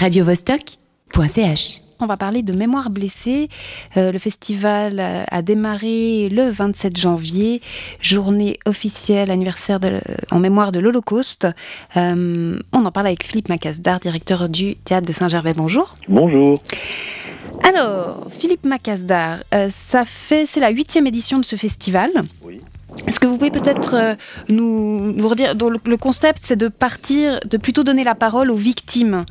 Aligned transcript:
radiovostok.ch. 0.00 1.82
On 2.00 2.06
va 2.06 2.16
parler 2.16 2.42
de 2.42 2.54
Mémoire 2.54 2.88
blessée. 2.88 3.50
Euh, 3.98 4.10
le 4.10 4.18
festival 4.18 4.98
a 5.30 5.42
démarré 5.42 6.30
le 6.30 6.48
27 6.48 6.96
janvier, 6.96 7.60
journée 8.00 8.58
officielle, 8.64 9.30
anniversaire 9.30 9.78
en 10.30 10.38
mémoire 10.38 10.72
de 10.72 10.80
l'Holocauste. 10.80 11.46
Euh, 11.98 12.58
on 12.72 12.84
en 12.86 12.90
parle 12.90 13.08
avec 13.08 13.24
Philippe 13.24 13.50
Macasdar, 13.50 14.00
directeur 14.00 14.48
du 14.48 14.76
théâtre 14.76 15.06
de 15.06 15.12
Saint-Gervais. 15.12 15.52
Bonjour. 15.52 15.94
Bonjour. 16.08 16.62
Alors, 17.62 18.26
Philippe 18.30 18.64
Macasdar, 18.64 19.40
euh, 19.52 19.68
ça 19.68 20.06
fait, 20.06 20.46
c'est 20.46 20.60
la 20.60 20.70
huitième 20.70 21.06
édition 21.06 21.38
de 21.38 21.44
ce 21.44 21.56
festival. 21.56 22.10
Oui. 22.42 22.62
Est-ce 23.06 23.20
que 23.20 23.26
vous 23.26 23.36
pouvez 23.36 23.50
peut-être 23.50 23.94
euh, 23.94 24.14
nous, 24.48 25.12
nous 25.12 25.28
redire, 25.28 25.54
donc, 25.54 25.72
le, 25.72 25.90
le 25.90 25.96
concept 25.98 26.40
c'est 26.42 26.56
de 26.56 26.68
partir, 26.68 27.38
de 27.44 27.58
plutôt 27.58 27.84
donner 27.84 28.02
la 28.02 28.14
parole 28.14 28.50
aux 28.50 28.56
victimes 28.56 29.24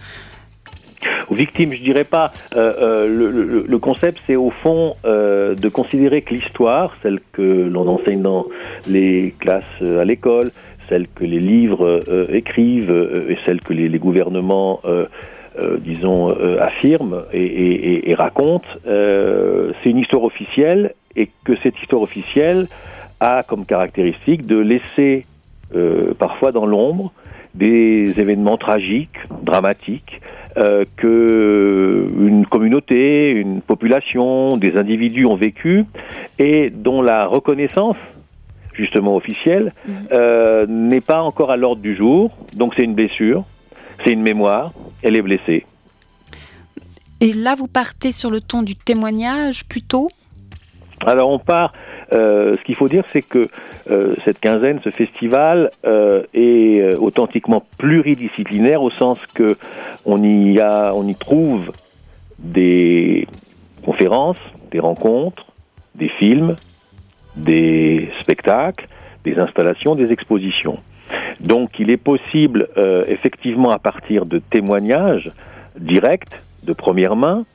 Aux 1.30 1.36
victimes, 1.36 1.74
je 1.74 1.82
dirais 1.82 2.04
pas. 2.04 2.32
Euh, 2.56 2.74
euh, 2.82 3.66
le, 3.68 3.80
concept, 3.80 4.20
c'est 4.28 4.36
au 4.36 4.50
fond 4.50 4.96
euh, 5.06 5.56
de 5.56 5.70
considérer 5.70 6.22
que 6.22 6.34
l'histoire, 6.34 6.96
celle 7.02 7.20
que 7.32 7.42
l'on 7.42 7.88
enseigne 7.88 8.22
dans 8.22 8.46
les 8.88 9.34
classes 9.40 9.64
à 9.82 10.04
l'école, 10.04 10.52
celle 10.90 11.08
que 11.08 11.24
les 11.24 11.40
livres 11.40 12.02
écrivent 12.34 13.26
et 13.30 13.38
celle 13.46 13.62
que 13.62 13.74
les, 13.74 14.00
gouvernements, 14.00 14.80
euh, 15.60 15.78
disons, 15.80 16.30
euh, 16.30 16.60
affirment 16.62 17.24
et, 17.32 17.44
et- 17.44 18.16
c'est 19.84 19.90
une 19.90 20.00
histoire 20.00 20.24
officielle 20.24 20.94
et 21.16 21.30
que 21.44 21.54
cette 21.64 21.80
histoire 21.82 22.02
officielle 22.02 22.68
a 23.20 23.44
comme 23.44 23.66
caractéristique 23.66 24.46
de 24.46 24.58
laisser 24.58 25.26
parfois 26.18 26.52
dans 26.52 26.66
l'ombre 26.66 27.12
des 27.56 28.14
événements 28.18 28.58
tragiques, 28.58 29.18
dramatiques, 29.44 30.22
euh, 30.58 30.84
que 30.98 32.08
une 32.20 32.46
communauté, 32.46 33.32
une 33.32 33.62
population, 33.62 34.58
des 34.58 34.76
individus 34.78 35.26
ont 35.26 35.36
vécu 35.36 35.86
et 36.40 36.70
dont 36.70 37.02
la 37.02 37.26
reconnaissance 37.26 37.98
justement 38.74 39.16
officielle 39.16 39.74
Mhm. 39.88 39.94
euh, 40.12 40.66
n'est 40.68 41.02
pas 41.02 41.22
encore 41.22 41.52
à 41.52 41.58
l'ordre 41.58 41.82
du 41.82 41.96
jour. 41.96 42.32
Donc 42.54 42.74
c'est 42.76 42.84
une 42.84 42.96
blessure, 42.96 43.44
c'est 44.04 44.12
une 44.14 44.22
mémoire, 44.22 44.72
elle 45.04 45.16
est 45.18 45.22
blessée. 45.22 45.66
Et 47.22 47.34
là, 47.34 47.54
vous 47.56 47.68
partez 47.68 48.12
sur 48.14 48.32
le 48.32 48.40
ton 48.40 48.64
du 48.64 48.76
témoignage 48.76 49.66
plutôt? 49.66 50.10
Alors 51.06 51.30
on 51.30 51.40
part. 51.40 51.74
Euh, 52.12 52.56
ce 52.58 52.64
qu'il 52.64 52.76
faut 52.76 52.90
dire, 52.90 53.04
c'est 53.14 53.22
que 53.22 53.50
euh, 53.90 54.16
cette 54.26 54.40
quinzaine, 54.40 54.80
ce 54.84 54.90
festival, 54.90 55.72
euh, 55.86 56.24
est 56.34 56.96
authentiquement 56.96 57.64
pluridisciplinaire 57.78 58.82
au 58.82 58.90
sens 58.90 59.20
que 59.34 59.58
on 60.06 60.24
y 60.24 60.60
a, 60.60 60.94
on 60.96 61.08
y 61.08 61.16
trouve 61.16 61.72
des 62.40 63.28
conférences, 63.86 64.38
des 64.72 64.80
rencontres, 64.80 65.46
des 65.96 66.10
films, 66.10 66.56
des 67.36 68.10
spectacles, 68.22 68.88
des 69.24 69.38
installations, 69.38 69.96
des 69.96 70.12
expositions. 70.12 70.80
Donc 71.40 71.80
il 71.80 71.90
est 71.90 71.98
possible, 71.98 72.68
effectivement, 73.08 73.72
à 73.72 73.80
partir 73.80 74.26
de 74.26 74.40
témoignages 74.40 75.32
directs, 75.78 76.42
de 76.64 76.74
première 76.74 77.16
main, 77.16 77.46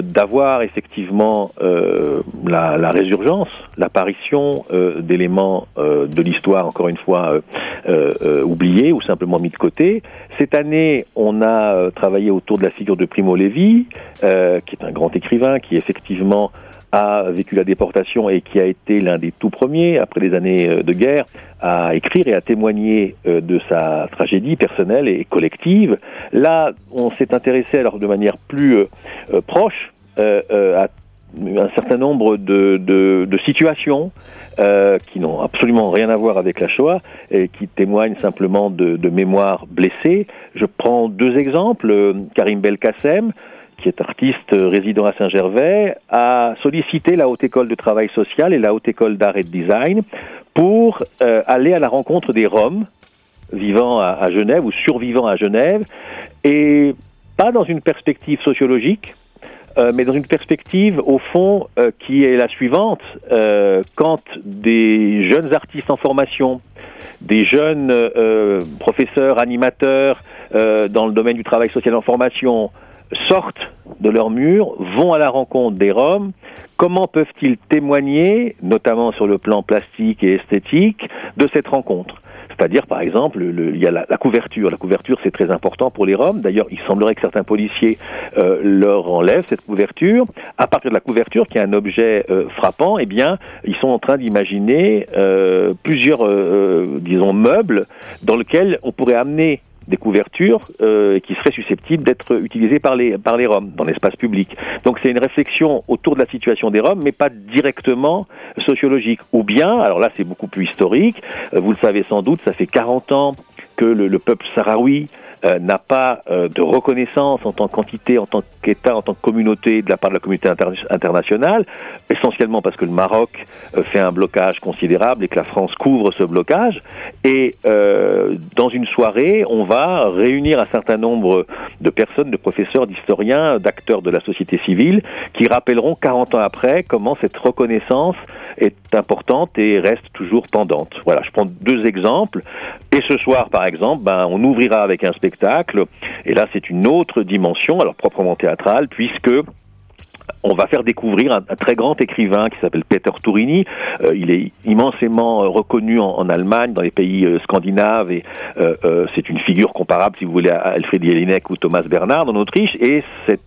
d'avoir 0.00 0.62
effectivement 0.62 1.50
euh, 1.60 2.22
la, 2.46 2.78
la 2.78 2.90
résurgence, 2.90 3.48
l'apparition 3.76 4.64
euh, 4.72 5.00
d'éléments 5.00 5.66
euh, 5.76 6.06
de 6.06 6.22
l'histoire, 6.22 6.66
encore 6.66 6.88
une 6.88 6.96
fois, 6.96 7.32
euh, 7.32 7.40
euh, 7.88 8.12
euh, 8.22 8.42
oubliés 8.42 8.92
ou 8.92 9.02
simplement 9.02 9.38
mis 9.38 9.50
de 9.50 9.56
côté. 9.56 10.02
Cette 10.38 10.54
année, 10.54 11.04
on 11.16 11.42
a 11.42 11.74
euh, 11.74 11.90
travaillé 11.90 12.30
autour 12.30 12.58
de 12.58 12.64
la 12.64 12.70
figure 12.70 12.96
de 12.96 13.04
Primo 13.04 13.36
Levi, 13.36 13.86
euh, 14.22 14.60
qui 14.60 14.76
est 14.76 14.84
un 14.84 14.92
grand 14.92 15.14
écrivain 15.14 15.58
qui 15.58 15.76
effectivement 15.76 16.52
a 16.92 17.24
vécu 17.30 17.54
la 17.54 17.64
déportation 17.64 18.28
et 18.28 18.42
qui 18.42 18.60
a 18.60 18.66
été 18.66 19.00
l'un 19.00 19.18
des 19.18 19.32
tout 19.32 19.50
premiers, 19.50 19.98
après 19.98 20.20
les 20.20 20.34
années 20.34 20.68
euh, 20.68 20.82
de 20.82 20.92
guerre, 20.92 21.24
à 21.60 21.94
écrire 21.94 22.28
et 22.28 22.34
à 22.34 22.40
témoigner 22.40 23.16
euh, 23.26 23.40
de 23.40 23.60
sa 23.68 24.08
tragédie 24.12 24.56
personnelle 24.56 25.08
et 25.08 25.24
collective. 25.24 25.98
Là, 26.32 26.72
on 26.92 27.10
s'est 27.12 27.32
intéressé 27.34 27.78
alors 27.78 27.98
de 27.98 28.06
manière 28.06 28.36
plus 28.36 28.76
euh, 28.76 28.86
proche 29.46 29.92
à 30.18 30.88
un 31.38 31.70
certain 31.74 31.96
nombre 31.96 32.36
de, 32.36 32.76
de, 32.76 33.26
de 33.26 33.38
situations 33.38 34.12
euh, 34.58 34.98
qui 34.98 35.18
n'ont 35.18 35.40
absolument 35.40 35.90
rien 35.90 36.10
à 36.10 36.16
voir 36.16 36.36
avec 36.36 36.60
la 36.60 36.68
Shoah 36.68 37.00
et 37.30 37.48
qui 37.48 37.68
témoignent 37.68 38.16
simplement 38.16 38.68
de, 38.68 38.98
de 38.98 39.08
mémoires 39.08 39.64
blessées. 39.66 40.26
Je 40.54 40.66
prends 40.66 41.08
deux 41.08 41.38
exemples. 41.38 42.14
Karim 42.34 42.60
Belkacem, 42.60 43.32
qui 43.82 43.88
est 43.88 44.00
artiste 44.00 44.52
euh, 44.52 44.68
résident 44.68 45.04
à 45.04 45.12
Saint-Gervais, 45.12 45.96
a 46.08 46.54
sollicité 46.62 47.16
la 47.16 47.28
Haute 47.28 47.44
École 47.44 47.68
de 47.68 47.74
Travail 47.74 48.08
Social 48.14 48.54
et 48.54 48.58
la 48.58 48.72
Haute 48.72 48.88
École 48.88 49.18
d'Art 49.18 49.36
et 49.36 49.42
de 49.42 49.48
Design 49.48 50.02
pour 50.54 51.02
euh, 51.20 51.42
aller 51.46 51.74
à 51.74 51.78
la 51.78 51.88
rencontre 51.88 52.32
des 52.32 52.46
Roms 52.46 52.86
vivant 53.52 53.98
à, 54.00 54.30
Genève 54.30 54.64
ou 54.64 54.72
survivant 54.72 55.26
à 55.26 55.36
Genève, 55.36 55.84
et 56.42 56.94
pas 57.36 57.52
dans 57.52 57.64
une 57.64 57.82
perspective 57.82 58.40
sociologique, 58.40 59.14
euh, 59.76 59.92
mais 59.94 60.06
dans 60.06 60.14
une 60.14 60.24
perspective, 60.24 60.98
au 61.04 61.18
fond, 61.18 61.66
qui 61.98 62.24
est 62.24 62.36
la 62.38 62.48
suivante. 62.48 63.02
Quand 63.94 64.22
des 64.42 65.28
jeunes 65.28 65.52
artistes 65.52 65.90
en 65.90 65.98
formation, 65.98 66.62
des 67.20 67.44
jeunes 67.44 67.92
professeurs, 68.78 69.38
animateurs 69.38 70.22
dans 70.54 71.06
le 71.06 71.12
domaine 71.12 71.36
du 71.36 71.44
travail 71.44 71.68
social 71.68 71.94
en 71.94 72.00
formation 72.00 72.70
sortent 73.28 73.60
de 74.00 74.10
leur 74.10 74.30
mur, 74.30 74.74
vont 74.96 75.12
à 75.12 75.18
la 75.18 75.28
rencontre 75.30 75.76
des 75.76 75.90
Roms, 75.90 76.32
comment 76.76 77.06
peuvent-ils 77.06 77.56
témoigner, 77.56 78.56
notamment 78.62 79.12
sur 79.12 79.26
le 79.26 79.38
plan 79.38 79.62
plastique 79.62 80.22
et 80.24 80.34
esthétique, 80.34 81.08
de 81.36 81.46
cette 81.52 81.68
rencontre? 81.68 82.16
C'est-à-dire, 82.56 82.86
par 82.86 83.00
exemple, 83.00 83.38
le- 83.38 83.74
il 83.74 83.80
y 83.80 83.86
a 83.86 83.90
la, 83.90 84.04
la 84.08 84.16
couverture. 84.18 84.70
La 84.70 84.76
couverture, 84.76 85.18
c'est 85.24 85.30
très 85.30 85.50
important 85.50 85.90
pour 85.90 86.04
les 86.04 86.14
Roms. 86.14 86.40
D'ailleurs, 86.42 86.66
il 86.70 86.78
semblerait 86.86 87.14
que 87.14 87.22
certains 87.22 87.44
policiers 87.44 87.98
euh, 88.36 88.60
leur 88.62 89.10
enlèvent 89.10 89.44
cette 89.48 89.62
couverture. 89.62 90.26
À 90.58 90.66
partir 90.66 90.90
de 90.90 90.94
la 90.94 91.00
couverture, 91.00 91.46
qui 91.46 91.58
est 91.58 91.62
un 91.62 91.72
objet 91.72 92.24
euh, 92.30 92.48
frappant, 92.50 92.98
eh 92.98 93.06
bien, 93.06 93.38
ils 93.64 93.74
sont 93.76 93.88
en 93.88 93.98
train 93.98 94.18
d'imaginer 94.18 95.06
euh, 95.16 95.72
plusieurs, 95.82 96.22
euh, 96.24 96.28
euh, 96.28 96.86
disons, 97.00 97.32
meubles 97.32 97.86
dans 98.22 98.36
lesquels 98.36 98.78
on 98.82 98.92
pourrait 98.92 99.14
amener 99.14 99.60
des 99.92 99.98
couvertures 99.98 100.62
euh, 100.80 101.20
qui 101.20 101.34
seraient 101.34 101.52
susceptibles 101.52 102.02
d'être 102.02 102.42
utilisées 102.42 102.80
par 102.80 102.96
les, 102.96 103.18
par 103.18 103.36
les 103.36 103.46
Roms 103.46 103.70
dans 103.76 103.84
l'espace 103.84 104.16
public. 104.16 104.56
Donc 104.84 104.98
c'est 105.00 105.10
une 105.10 105.18
réflexion 105.18 105.84
autour 105.86 106.14
de 106.14 106.20
la 106.20 106.26
situation 106.26 106.70
des 106.70 106.80
Roms, 106.80 107.02
mais 107.04 107.12
pas 107.12 107.28
directement 107.28 108.26
sociologique. 108.64 109.20
Ou 109.32 109.44
bien, 109.44 109.80
alors 109.80 110.00
là 110.00 110.08
c'est 110.16 110.24
beaucoup 110.24 110.48
plus 110.48 110.64
historique, 110.64 111.22
euh, 111.52 111.60
vous 111.60 111.72
le 111.72 111.78
savez 111.78 112.04
sans 112.08 112.22
doute, 112.22 112.40
ça 112.44 112.54
fait 112.54 112.66
40 112.66 113.12
ans 113.12 113.32
que 113.76 113.84
le, 113.84 114.08
le 114.08 114.18
peuple 114.18 114.46
sahraoui 114.54 115.08
euh, 115.44 115.58
n'a 115.58 115.78
pas 115.78 116.22
de 116.28 116.62
reconnaissance 116.62 117.40
en 117.44 117.52
tant 117.52 117.68
qu'entité, 117.68 118.16
en 118.18 118.26
tant 118.26 118.42
qu'État, 118.62 118.96
en 118.96 119.02
tant 119.02 119.14
que 119.14 119.20
communauté 119.20 119.82
de 119.82 119.90
la 119.90 119.96
part 119.96 120.10
de 120.10 120.14
la 120.14 120.20
communauté 120.20 120.48
inter- 120.48 120.86
internationale, 120.90 121.66
essentiellement 122.10 122.62
parce 122.62 122.76
que 122.76 122.84
le 122.84 122.90
Maroc 122.90 123.30
euh, 123.76 123.82
fait 123.84 123.98
un 123.98 124.12
blocage 124.12 124.60
considérable 124.60 125.24
et 125.24 125.28
que 125.28 125.36
la 125.36 125.44
France 125.44 125.74
couvre 125.74 126.12
ce 126.12 126.24
blocage. 126.24 126.82
Et 127.24 127.56
euh, 127.66 128.36
dans 128.56 128.68
une 128.68 128.86
soirée, 128.86 129.44
on 129.48 129.64
va 129.64 130.08
réunir 130.10 130.60
un 130.60 130.66
certain 130.72 130.96
nombre 130.96 131.46
de 131.80 131.90
personnes, 131.90 132.30
de 132.30 132.36
professeurs, 132.36 132.86
d'historiens, 132.86 133.58
d'acteurs 133.58 134.02
de 134.02 134.10
la 134.10 134.20
société 134.20 134.60
civile, 134.64 135.02
qui 135.34 135.46
rappelleront 135.48 135.94
40 135.94 136.34
ans 136.34 136.38
après 136.38 136.82
comment 136.82 137.16
cette 137.20 137.36
reconnaissance 137.36 138.16
est 138.58 138.94
importante 138.94 139.58
et 139.58 139.78
reste 139.78 140.12
toujours 140.12 140.46
pendante. 140.48 140.92
Voilà, 141.04 141.22
je 141.24 141.30
prends 141.30 141.46
deux 141.46 141.86
exemples. 141.86 142.42
Et 142.92 143.00
ce 143.08 143.16
soir, 143.18 143.48
par 143.48 143.64
exemple, 143.64 144.04
ben, 144.04 144.26
on 144.28 144.42
ouvrira 144.44 144.82
avec 144.82 145.04
un 145.04 145.12
spectacle, 145.12 145.84
et 146.26 146.34
là 146.34 146.46
c'est 146.52 146.68
une 146.68 146.86
autre 146.86 147.22
dimension, 147.22 147.80
alors 147.80 147.94
proprement 147.94 148.36
théâtrale, 148.36 148.51
puisque 148.90 149.30
on 150.44 150.54
va 150.54 150.66
faire 150.66 150.82
découvrir 150.82 151.32
un, 151.32 151.56
très 151.56 151.74
grand 151.74 152.00
écrivain 152.00 152.46
qui 152.48 152.58
s'appelle 152.60 152.84
Peter 152.84 153.10
Turini. 153.22 153.64
Euh, 154.02 154.14
il 154.14 154.30
est 154.30 154.52
immensément 154.64 155.42
euh, 155.42 155.48
reconnu 155.48 156.00
en, 156.00 156.28
Allemagne, 156.28 156.72
dans 156.72 156.82
les 156.82 156.90
pays 156.90 157.24
euh, 157.24 157.38
scandinaves, 157.40 158.10
et 158.10 158.24
c'est 159.14 159.28
une 159.28 159.38
figure 159.40 159.72
comparable, 159.72 160.16
si 160.18 160.24
vous 160.24 160.32
voulez, 160.32 160.50
à 160.50 160.60
Alfred 160.60 161.02
Jelinek 161.02 161.50
ou 161.50 161.56
Thomas 161.56 161.82
Bernhard 161.82 162.28
en 162.28 162.36
Autriche. 162.36 162.74
Et 162.80 163.02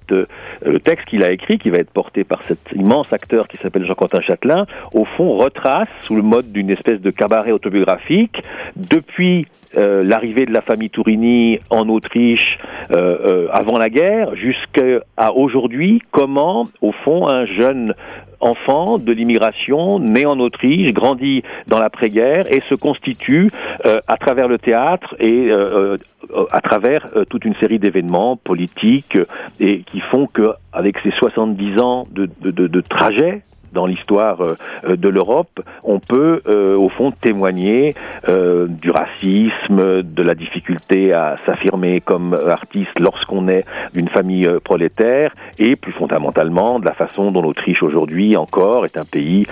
le 0.10 0.80
texte 0.80 1.08
qu'il 1.08 1.24
a 1.24 1.32
écrit, 1.32 1.58
qui 1.58 1.70
va 1.70 1.78
être 1.78 1.92
porté 1.92 2.24
par 2.24 2.44
cet 2.44 2.60
immense 2.76 3.12
acteur 3.12 3.48
qui 3.48 3.58
s'appelle 3.58 3.86
Jean-Quentin 3.86 4.22
Châtelain, 4.22 4.66
au 4.94 5.06
fond 5.06 5.38
retrace, 5.38 5.88
sous 6.04 6.16
le 6.16 6.22
mode 6.22 6.52
d'une 6.52 6.70
espèce 6.70 7.02
de 7.02 7.12
cabaret 7.12 7.52
autobiographique, 7.52 8.42
depuis 8.76 9.48
l'arrivée 9.76 10.46
de 10.46 10.52
la 10.52 10.62
famille 10.62 10.90
Tourini 10.90 11.60
en 11.70 11.90
Autriche 11.90 12.58
avant 12.90 13.78
la 13.78 13.90
guerre 13.90 14.36
jusqu'à 14.36 15.02
aujourd'hui, 15.34 16.02
comment, 16.12 16.66
au 16.82 16.92
fond, 16.92 17.28
un 17.28 17.46
jeune 17.46 17.94
enfant 18.40 18.98
de 18.98 19.12
l'immigration, 19.12 20.00
né 20.00 20.26
en 20.26 20.40
Autriche, 20.40 20.94
grandi 20.94 21.44
dans 21.68 21.80
l'après-guerre 21.80 22.52
et 22.54 22.62
se 22.70 22.76
constitue 22.76 23.52
à 23.84 24.18
travers 24.18 24.48
le 24.48 24.58
théâtre 24.58 25.16
et 25.20 25.52
à 26.52 26.62
travers 26.62 27.08
toute 27.30 27.46
une 27.46 27.56
série 27.56 27.80
d'événements 27.80 28.38
politiques 28.38 29.18
et 29.60 29.82
qui 29.82 30.00
font 30.00 30.28
que 30.28 30.54
avec 30.74 30.98
ces 31.04 31.12
70 31.12 31.80
ans 31.80 32.08
de, 32.12 32.30
de, 32.42 32.52
de, 32.52 32.68
de 32.68 32.82
trajet 32.82 33.42
dans 33.76 33.86
l'histoire 33.86 34.42
euh, 34.42 34.96
de 34.96 35.10
l'Europe, 35.10 35.60
on 35.84 36.00
peut 36.00 36.42
euh, 36.48 36.76
au 36.76 36.90
fond 36.90 37.12
témoigner 37.12 37.94
euh, 38.28 38.68
du 38.68 38.90
racisme, 38.90 40.02
de 40.02 40.24
la 40.24 40.34
difficulté 40.34 41.14
à 41.14 41.38
s'affirmer 41.46 42.02
comme 42.02 42.34
artiste 42.34 42.98
lorsqu'on 43.00 43.48
est 43.48 43.66
d'une 43.94 44.08
famille 44.08 44.50
prolétaire, 44.64 45.36
et 45.60 45.76
plus 45.76 45.92
fondamentalement 45.92 46.80
de 46.80 46.86
la 46.86 46.94
façon 46.94 47.32
dont 47.32 47.42
l'Autriche 47.42 47.84
aujourd'hui 47.84 48.38
encore 48.38 48.86
est 48.86 48.98
un 48.98 49.04
pays 49.04 49.46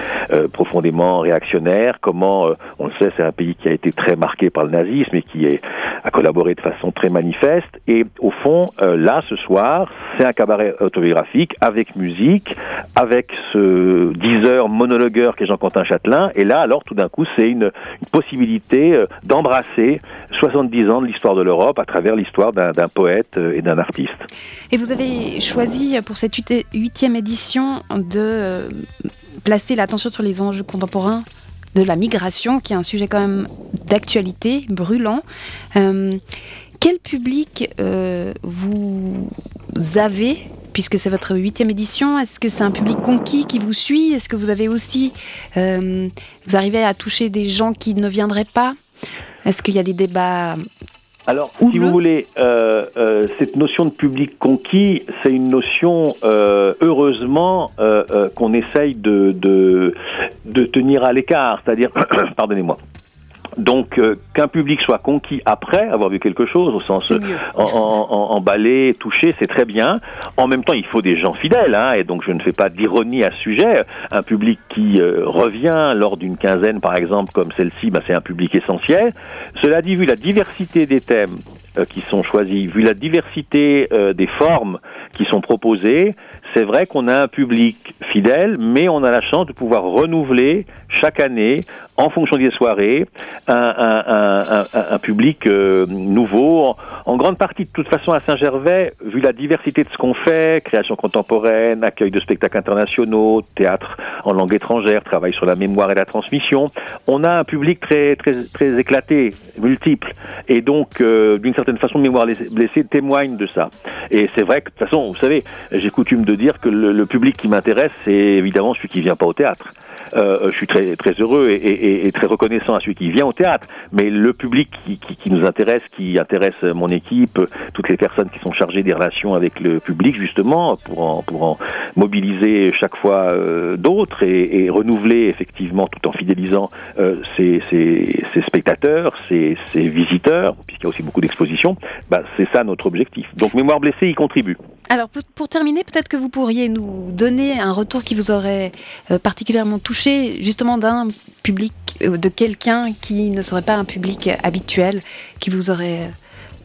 profondément 0.54 1.20
réactionnaire. 1.20 1.98
Comment, 2.00 2.48
on 2.80 2.88
le 2.88 2.94
sait, 3.00 3.12
c'est 3.18 3.24
un 3.24 3.32
pays 3.34 3.56
qui 3.56 3.68
a 3.68 3.74
été 3.74 3.92
très 3.92 4.16
marqué 4.16 4.50
par 4.50 4.64
le 4.64 4.72
nazisme 4.72 5.16
et 5.18 5.22
qui 5.22 5.46
a 6.04 6.12
collaboré 6.12 6.56
de 6.56 6.62
façon 6.62 6.92
très 6.92 7.10
manifeste. 7.10 7.74
Et 7.88 8.06
au 8.20 8.32
fond, 8.32 8.70
là, 8.80 9.22
ce 9.30 9.36
soir, 9.36 9.90
c'est 10.18 10.26
un 10.26 10.34
cabaret 10.34 10.76
autobiographique 10.80 11.56
avec 11.60 11.96
musique, 11.96 12.56
avec 12.96 13.34
ce 13.52 14.13
10 14.14 14.48
heures 14.48 14.70
monologueur 14.70 15.36
qu'est 15.36 15.46
Jean-Quentin 15.46 15.84
Châtelain. 15.84 16.32
Et 16.36 16.44
là, 16.44 16.60
alors, 16.62 16.84
tout 16.84 16.96
d'un 16.96 17.10
coup, 17.10 17.26
c'est 17.36 17.48
une, 17.48 17.72
possibilité 18.12 18.94
euh, 18.94 19.08
d'embrasser 19.24 20.00
70 20.40 20.90
ans 20.90 21.02
de 21.02 21.08
l'histoire 21.08 21.36
de 21.36 21.42
l'Europe 21.42 21.80
à 21.80 21.86
travers 21.86 22.16
l'histoire 22.16 22.54
d'un 22.54 22.88
poète 22.88 23.38
euh, 23.38 23.54
et 23.56 23.62
d'un 23.62 23.78
artiste. 23.80 24.12
Et 24.72 24.78
vous 24.78 24.92
avez 24.92 25.42
choisi 25.42 26.00
pour 26.06 26.18
cette 26.18 26.36
huitième 26.74 27.16
édition 27.16 27.82
de 27.96 28.20
euh, 28.20 28.70
placer 29.44 29.76
l'attention 29.76 30.10
sur 30.10 30.24
les 30.24 30.42
enjeux 30.42 30.64
contemporains 30.64 31.24
de 31.76 31.84
la 31.84 31.96
migration, 31.96 32.60
qui 32.60 32.74
est 32.74 32.76
un 32.76 32.84
sujet 32.84 33.08
quand 33.08 33.20
même 33.20 33.48
d'actualité, 33.88 34.66
brûlant. 34.70 35.22
quel 35.74 37.00
public 37.04 37.74
vous 38.44 39.28
avez 39.96 40.38
puisque 40.74 40.98
c'est 40.98 41.10
votre 41.10 41.36
huitième 41.36 41.70
édition, 41.70 42.20
est-ce 42.20 42.40
que 42.40 42.50
c'est 42.50 42.64
un 42.64 42.72
public 42.72 42.98
conquis 42.98 43.46
qui 43.46 43.60
vous 43.60 43.74
suit? 43.74 44.14
Est-ce 44.14 44.28
que 44.28 44.36
vous 44.36 44.50
avez 44.50 44.68
aussi, 44.68 45.14
euh, 45.56 46.10
vous 46.46 46.56
arrivez 46.56 46.84
à 46.84 46.94
toucher 46.94 47.30
des 47.30 47.46
gens 47.46 47.74
qui 47.74 47.94
ne 47.94 48.10
viendraient 48.10 48.48
pas? 48.52 48.74
Est-ce 49.46 49.62
qu'il 49.62 49.76
y 49.76 49.80
a 49.80 49.84
des 49.84 49.94
débats 49.94 50.56
alors, 51.26 51.54
si 51.58 51.78
vous 51.80 51.90
voulez, 51.90 52.28
euh, 52.38 52.84
euh, 52.98 53.28
cette 53.40 53.56
notion 53.56 53.86
de 53.86 53.92
public 53.92 54.38
conquis, 54.40 55.04
c'est 55.24 55.32
une 55.32 55.50
notion, 55.50 56.18
heureusement, 56.22 57.72
qu'on 58.36 58.54
essaye 58.54 58.96
de, 58.96 59.32
de, 59.32 59.94
de 60.44 60.66
tenir 60.66 61.06
à 61.06 61.14
l'écart. 61.14 61.62
C'est-à-dire, 61.64 61.92
pardonnez-moi, 62.36 62.78
donc 63.58 63.98
euh, 64.00 64.16
qu'un 64.34 64.48
public 64.48 64.82
soit 64.82 64.98
conquis 64.98 65.42
après 65.46 65.88
avoir 65.88 66.10
vu 66.10 66.20
quelque 66.20 66.46
chose, 66.46 66.76
au 66.76 66.80
sens 66.80 67.12
euh, 67.12 67.20
emballé, 67.56 68.94
touché, 69.00 69.36
c'est 69.40 69.48
très 69.48 69.66
bien. 69.66 70.00
En 70.38 70.48
même 70.48 70.64
temps, 70.64 70.74
il 70.74 70.86
faut 70.86 71.02
des 71.02 71.20
gens 71.20 71.34
fidèles, 71.34 71.76
hein, 71.76 71.94
et 71.94 72.04
donc 72.04 72.24
je 72.26 72.32
ne 72.32 72.40
fais 72.40 72.52
pas 72.52 72.70
d'ironie 72.70 73.24
à 73.24 73.32
ce 73.32 73.38
sujet. 73.38 73.84
Un 74.12 74.24
public 74.24 74.60
qui 74.70 75.00
euh, 75.00 75.24
revient 75.26 75.94
lors 75.96 76.18
d'une 76.18 76.38
quinzaine, 76.38 76.82
par 76.82 76.96
exemple, 76.96 77.32
comme 77.34 77.52
celle-ci, 77.56 77.90
bah, 77.90 78.02
c'est 78.08 78.14
un 78.14 78.22
public 78.22 78.56
essentiel. 78.56 79.14
Cela 79.62 79.82
dit, 79.82 79.96
vu 79.96 80.06
la 80.06 80.16
diversité 80.16 80.86
des 80.86 81.02
thèmes 81.02 81.38
qui 81.90 82.02
sont 82.02 82.22
choisis, 82.22 82.70
vu 82.70 82.84
la 82.84 82.94
diversité 82.94 83.90
des 84.14 84.28
formes 84.28 84.78
qui 85.18 85.26
sont 85.26 85.42
proposées, 85.42 86.14
c'est 86.54 86.64
vrai 86.64 86.86
qu'on 86.86 87.08
a 87.08 87.24
un 87.24 87.28
public 87.28 87.96
fidèle, 88.12 88.58
mais 88.60 88.88
on 88.88 89.04
a 89.04 89.10
la 89.10 89.22
chance 89.22 89.48
de 89.48 89.54
pouvoir 89.54 89.84
renouveler 89.84 90.68
chaque 90.88 91.20
année, 91.20 91.66
en 91.98 92.10
fonction 92.10 92.38
des 92.38 92.52
soirées, 92.52 93.06
un, 93.48 95.00
public 95.02 95.46
euh, 95.48 95.86
nouveau. 95.88 96.76
En, 97.06 97.18
grande 97.18 97.38
partie, 97.38 97.64
de 97.64 97.70
toute 97.72 97.88
façon, 97.88 98.14
à 98.14 98.20
Saint-Gervais, 98.22 98.94
vu 99.04 99.20
la 99.20 99.34
diversité 99.34 99.84
de 99.84 99.90
ce 99.90 99.98
qu'on 99.98 100.14
fait, 100.14 100.64
création 100.64 100.96
contemporaine, 100.96 101.84
accueil 101.84 102.12
de 102.12 102.20
spectacles 102.20 102.58
internationaux, 102.58 103.42
théâtre 103.56 103.98
en 104.24 104.34
langue 104.34 104.54
étrangère, 104.54 105.04
travail 105.04 105.34
sur 105.34 105.46
la 105.46 105.56
mémoire 105.56 105.92
et 105.92 105.96
la 105.96 106.06
transmission, 106.06 106.68
on 107.08 107.24
a 107.24 107.40
un 107.40 107.44
public 107.44 107.80
très 107.80 108.16
très 108.16 108.44
très 108.54 108.80
éclaté, 108.80 109.32
multiple, 109.60 110.14
et 110.48 110.62
donc 110.62 111.02
euh, 111.02 111.38
d'une 111.38 111.54
certaine 111.54 111.78
façon, 111.78 112.00
Mémoire 112.00 112.28
blessée 112.52 112.84
témoigne 112.84 113.38
de 113.38 113.46
ça. 113.46 113.70
Et 114.12 114.30
c'est 114.36 114.44
vrai 114.44 114.62
que 114.62 114.70
de 114.70 114.76
toute 114.76 114.90
façon, 114.90 115.08
vous 115.08 115.16
savez, 115.16 115.44
j'ai 115.72 115.90
coutume 115.90 116.26
de 116.26 116.36
dire 116.36 116.60
que 116.60 116.70
le, 116.70 117.06
public 117.06 117.38
qui 117.38 117.48
m'intéresse, 117.48 117.92
c'est 118.04 118.12
évidemment 118.12 118.74
celui 118.74 118.90
qui 118.90 119.02
vient 119.02 119.16
pas 119.16 119.26
au 119.26 119.34
théâtre. 119.34 119.74
Euh, 120.16 120.52
je 120.52 120.56
suis 120.58 120.68
très 120.68 120.96
très 120.96 121.14
heureux 121.14 121.50
et, 121.50 122.12
très 122.14 122.28
reconnaissant 122.28 122.76
à 122.76 122.80
celui 122.80 122.96
qui 122.96 123.12
vient 123.12 123.26
au 123.26 123.34
théâtre. 123.34 123.68
Mais 123.92 124.10
le 124.10 124.34
public 124.34 124.70
qui, 124.84 125.30
nous 125.30 125.46
intéresse, 125.46 125.84
qui 125.96 126.20
intéresse 126.20 126.62
mon 126.64 126.90
équipe, 126.90 127.40
toutes 127.74 127.90
les 127.90 127.98
personnes 127.98 128.30
qui 128.30 128.40
sont 128.40 128.52
chargées 128.52 128.84
des 128.84 128.94
relations 128.94 129.34
avec 129.34 129.60
le 129.60 129.80
public 129.80 130.16
justement 130.16 130.78
pour 130.78 131.02
en, 131.02 131.22
pour 131.24 131.44
en 131.44 131.58
mobiliser 131.96 132.72
chaque 132.80 132.96
fois 132.96 133.32
euh, 133.32 133.78
d'autres 133.78 134.24
et, 134.24 134.70
renouveler 134.70 135.28
effectivement 135.28 135.88
tout 135.88 136.08
en 136.08 136.12
fidélisant 136.12 136.70
euh, 137.00 137.18
ces, 137.38 137.62
spectateurs, 138.46 139.14
ces, 139.28 139.58
visiteurs, 139.74 140.56
puisqu'il 140.68 140.84
y 140.84 140.88
a 140.88 140.90
aussi 140.90 141.04
beaucoup 141.04 141.22
d'expositions. 141.22 141.76
Bah, 142.10 142.24
c'est 142.38 142.48
ça 142.52 142.64
notre 142.64 142.88
objectif. 142.88 143.28
Donc 143.36 143.54
Mémoire 143.54 143.80
blessée 143.80 144.08
y 144.08 144.16
contribue. 144.16 144.58
Alors 144.90 145.10
pour, 145.10 145.50
terminer, 145.50 145.84
peut-être 145.84 146.08
que 146.08 146.18
vous 146.18 146.30
pourriez 146.30 146.70
nous 146.70 147.12
donner 147.12 147.60
un 147.60 147.72
retour 147.72 148.04
qui 148.04 148.16
vous 148.16 148.32
aurait 148.32 148.72
euh, 149.12 149.18
particulièrement 149.18 149.80
touché, 149.80 150.42
justement 150.42 150.78
d'un 150.78 151.08
public, 151.42 151.74
euh, 152.04 152.18
de 152.18 152.30
quelqu'un 152.30 152.92
qui 152.94 153.30
ne 153.30 153.42
serait 153.42 153.62
pas 153.62 153.76
un 153.76 153.86
public 153.86 154.30
habituel, 154.44 155.02
qui 155.40 155.50
vous 155.50 155.70
aurait 155.70 156.12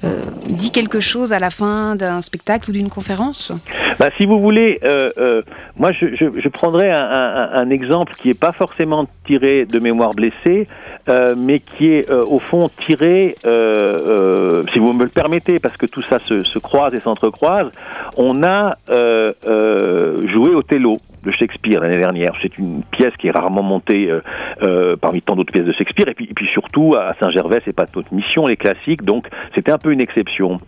euh, 0.04 0.22
dit 0.48 0.70
quelque 0.70 1.00
chose 1.00 1.32
à 1.32 1.38
la 1.38 1.50
fin 1.50 1.96
d'un 1.96 2.22
spectacle 2.22 2.70
ou 2.70 2.72
d'une 2.72 2.88
conférence 2.88 3.52
bah, 3.98 4.10
Si 4.16 4.26
vous 4.26 4.38
voulez, 4.40 4.78
euh, 4.84 5.10
euh, 5.18 5.42
moi 5.76 5.92
je, 5.92 6.14
je, 6.14 6.40
je 6.40 6.48
prendrais 6.48 6.90
un, 6.90 7.02
un, 7.02 7.50
un, 7.52 7.70
exemple 7.70 8.14
qui 8.20 8.28
n'est 8.28 8.34
pas 8.34 8.52
forcément 8.52 9.06
tiré 9.26 9.64
de 9.66 9.78
mémoire 9.78 10.14
blessée, 10.14 10.68
euh, 11.08 11.34
mais 11.36 11.60
qui 11.60 11.90
est 11.90 12.10
euh, 12.10 12.24
au 12.24 12.38
fond 12.38 12.70
tiré, 12.86 13.36
si 13.42 14.78
vous 14.78 14.92
me 14.92 15.04
le 15.04 15.10
permettez, 15.10 15.58
parce 15.58 15.76
que 15.76 15.86
tout 15.86 16.02
ça 16.02 16.18
se, 16.26 16.44
se 16.44 16.58
croise 16.58 16.94
et 16.94 17.00
s'entrecroise, 17.00 17.70
on 18.16 18.42
a 18.42 18.76
joué 18.88 20.50
au 20.54 20.62
télo 20.62 20.98
de 21.24 21.30
Shakespeare 21.30 21.80
l'année 21.80 21.96
dernière. 21.96 22.32
C'est 22.42 22.58
une 22.58 22.82
pièce 22.90 23.14
qui 23.18 23.28
est 23.28 23.30
rarement 23.30 23.62
montée 23.62 24.10
euh, 24.10 24.20
euh, 24.62 24.96
parmi 24.96 25.22
tant 25.22 25.36
d'autres 25.36 25.52
pièces 25.52 25.66
de 25.66 25.72
Shakespeare. 25.72 26.08
Et 26.08 26.14
puis, 26.14 26.48
surtout, 26.52 26.94
à 26.94 27.14
Saint-Gervais, 27.20 27.60
c'est 27.64 27.72
pas 27.72 27.86
notre 27.94 28.14
mission, 28.14 28.46
les 28.46 28.56
classiques, 28.56 29.02
donc 29.02 29.26
c'était 29.54 29.72
un 29.72 29.78
peu 29.78 29.92
une 29.92 30.00
exception. 30.00 30.60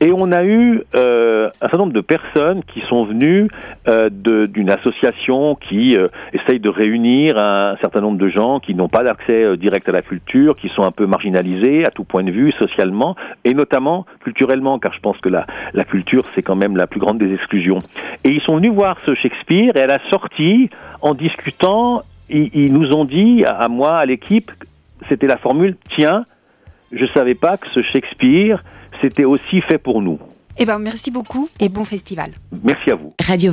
Et 0.00 0.12
on 0.12 0.32
a 0.32 0.44
eu 0.44 0.82
euh, 0.94 1.48
un 1.60 1.68
certain 1.68 1.78
nombre 1.78 1.92
de 1.92 2.00
personnes 2.00 2.62
qui 2.64 2.80
sont 2.88 3.04
venues 3.04 3.48
d'une 4.10 4.70
association 4.70 5.56
qui 5.56 5.96
essaye 6.32 6.60
de 6.60 6.68
réunir 6.68 7.36
un 7.38 7.76
certain 7.80 8.00
nombre 8.00 8.18
de 8.18 8.28
gens 8.28 8.60
qui 8.60 8.74
n'ont 8.74 8.88
pas 8.88 9.02
d'accès 9.02 9.56
direct 9.56 9.88
à 9.88 9.92
la 9.92 10.02
culture, 10.02 10.54
qui 10.56 10.68
sont 10.68 10.84
un 10.84 10.92
peu 10.92 11.06
marginalisés 11.06 11.84
à 11.84 11.90
tout 11.90 12.04
point 12.04 12.22
de 12.22 12.30
vue, 12.30 12.52
socialement, 12.52 13.16
et 13.44 13.52
notamment 13.52 14.06
culturellement, 14.22 14.78
car 14.78 14.92
je 14.92 15.00
pense 15.00 15.18
que 15.18 15.28
la, 15.28 15.46
la 15.74 15.84
culture, 15.84 16.24
c'est 16.34 16.42
quand 16.42 16.56
même 16.56 16.76
la 16.76 16.86
plus 16.86 17.00
grande 17.00 17.18
des 17.18 17.32
exclusions. 17.34 17.80
Et 18.24 18.30
ils 18.30 18.40
sont 18.42 18.56
venus 18.56 18.72
voir 18.72 18.96
ce 19.06 19.14
Shakespeare, 19.14 19.76
et 19.76 19.82
à 19.82 19.86
la 19.90 20.10
sortie, 20.10 20.70
en 21.00 21.14
discutant, 21.14 22.02
ils, 22.28 22.72
nous 22.72 22.92
ont 22.92 23.04
dit, 23.04 23.44
à 23.44 23.68
moi, 23.68 23.96
à 23.98 24.06
l'équipe, 24.06 24.50
c'était 25.08 25.26
la 25.26 25.36
formule, 25.36 25.76
tiens, 25.96 26.24
je 26.92 27.02
ne 27.02 27.08
savais 27.08 27.34
pas 27.34 27.56
que 27.56 27.68
ce 27.74 27.82
Shakespeare, 27.82 28.62
c'était 29.00 29.24
aussi 29.24 29.60
fait 29.62 29.78
pour 29.78 30.00
nous. 30.00 30.18
Eh 30.58 30.66
ben, 30.66 30.78
merci 30.78 31.10
beaucoup 31.10 31.48
et 31.58 31.68
bon 31.68 31.84
festival. 31.84 32.30
Merci 32.62 32.90
à 32.90 32.94
vous. 32.94 33.14
Radio 33.20 33.52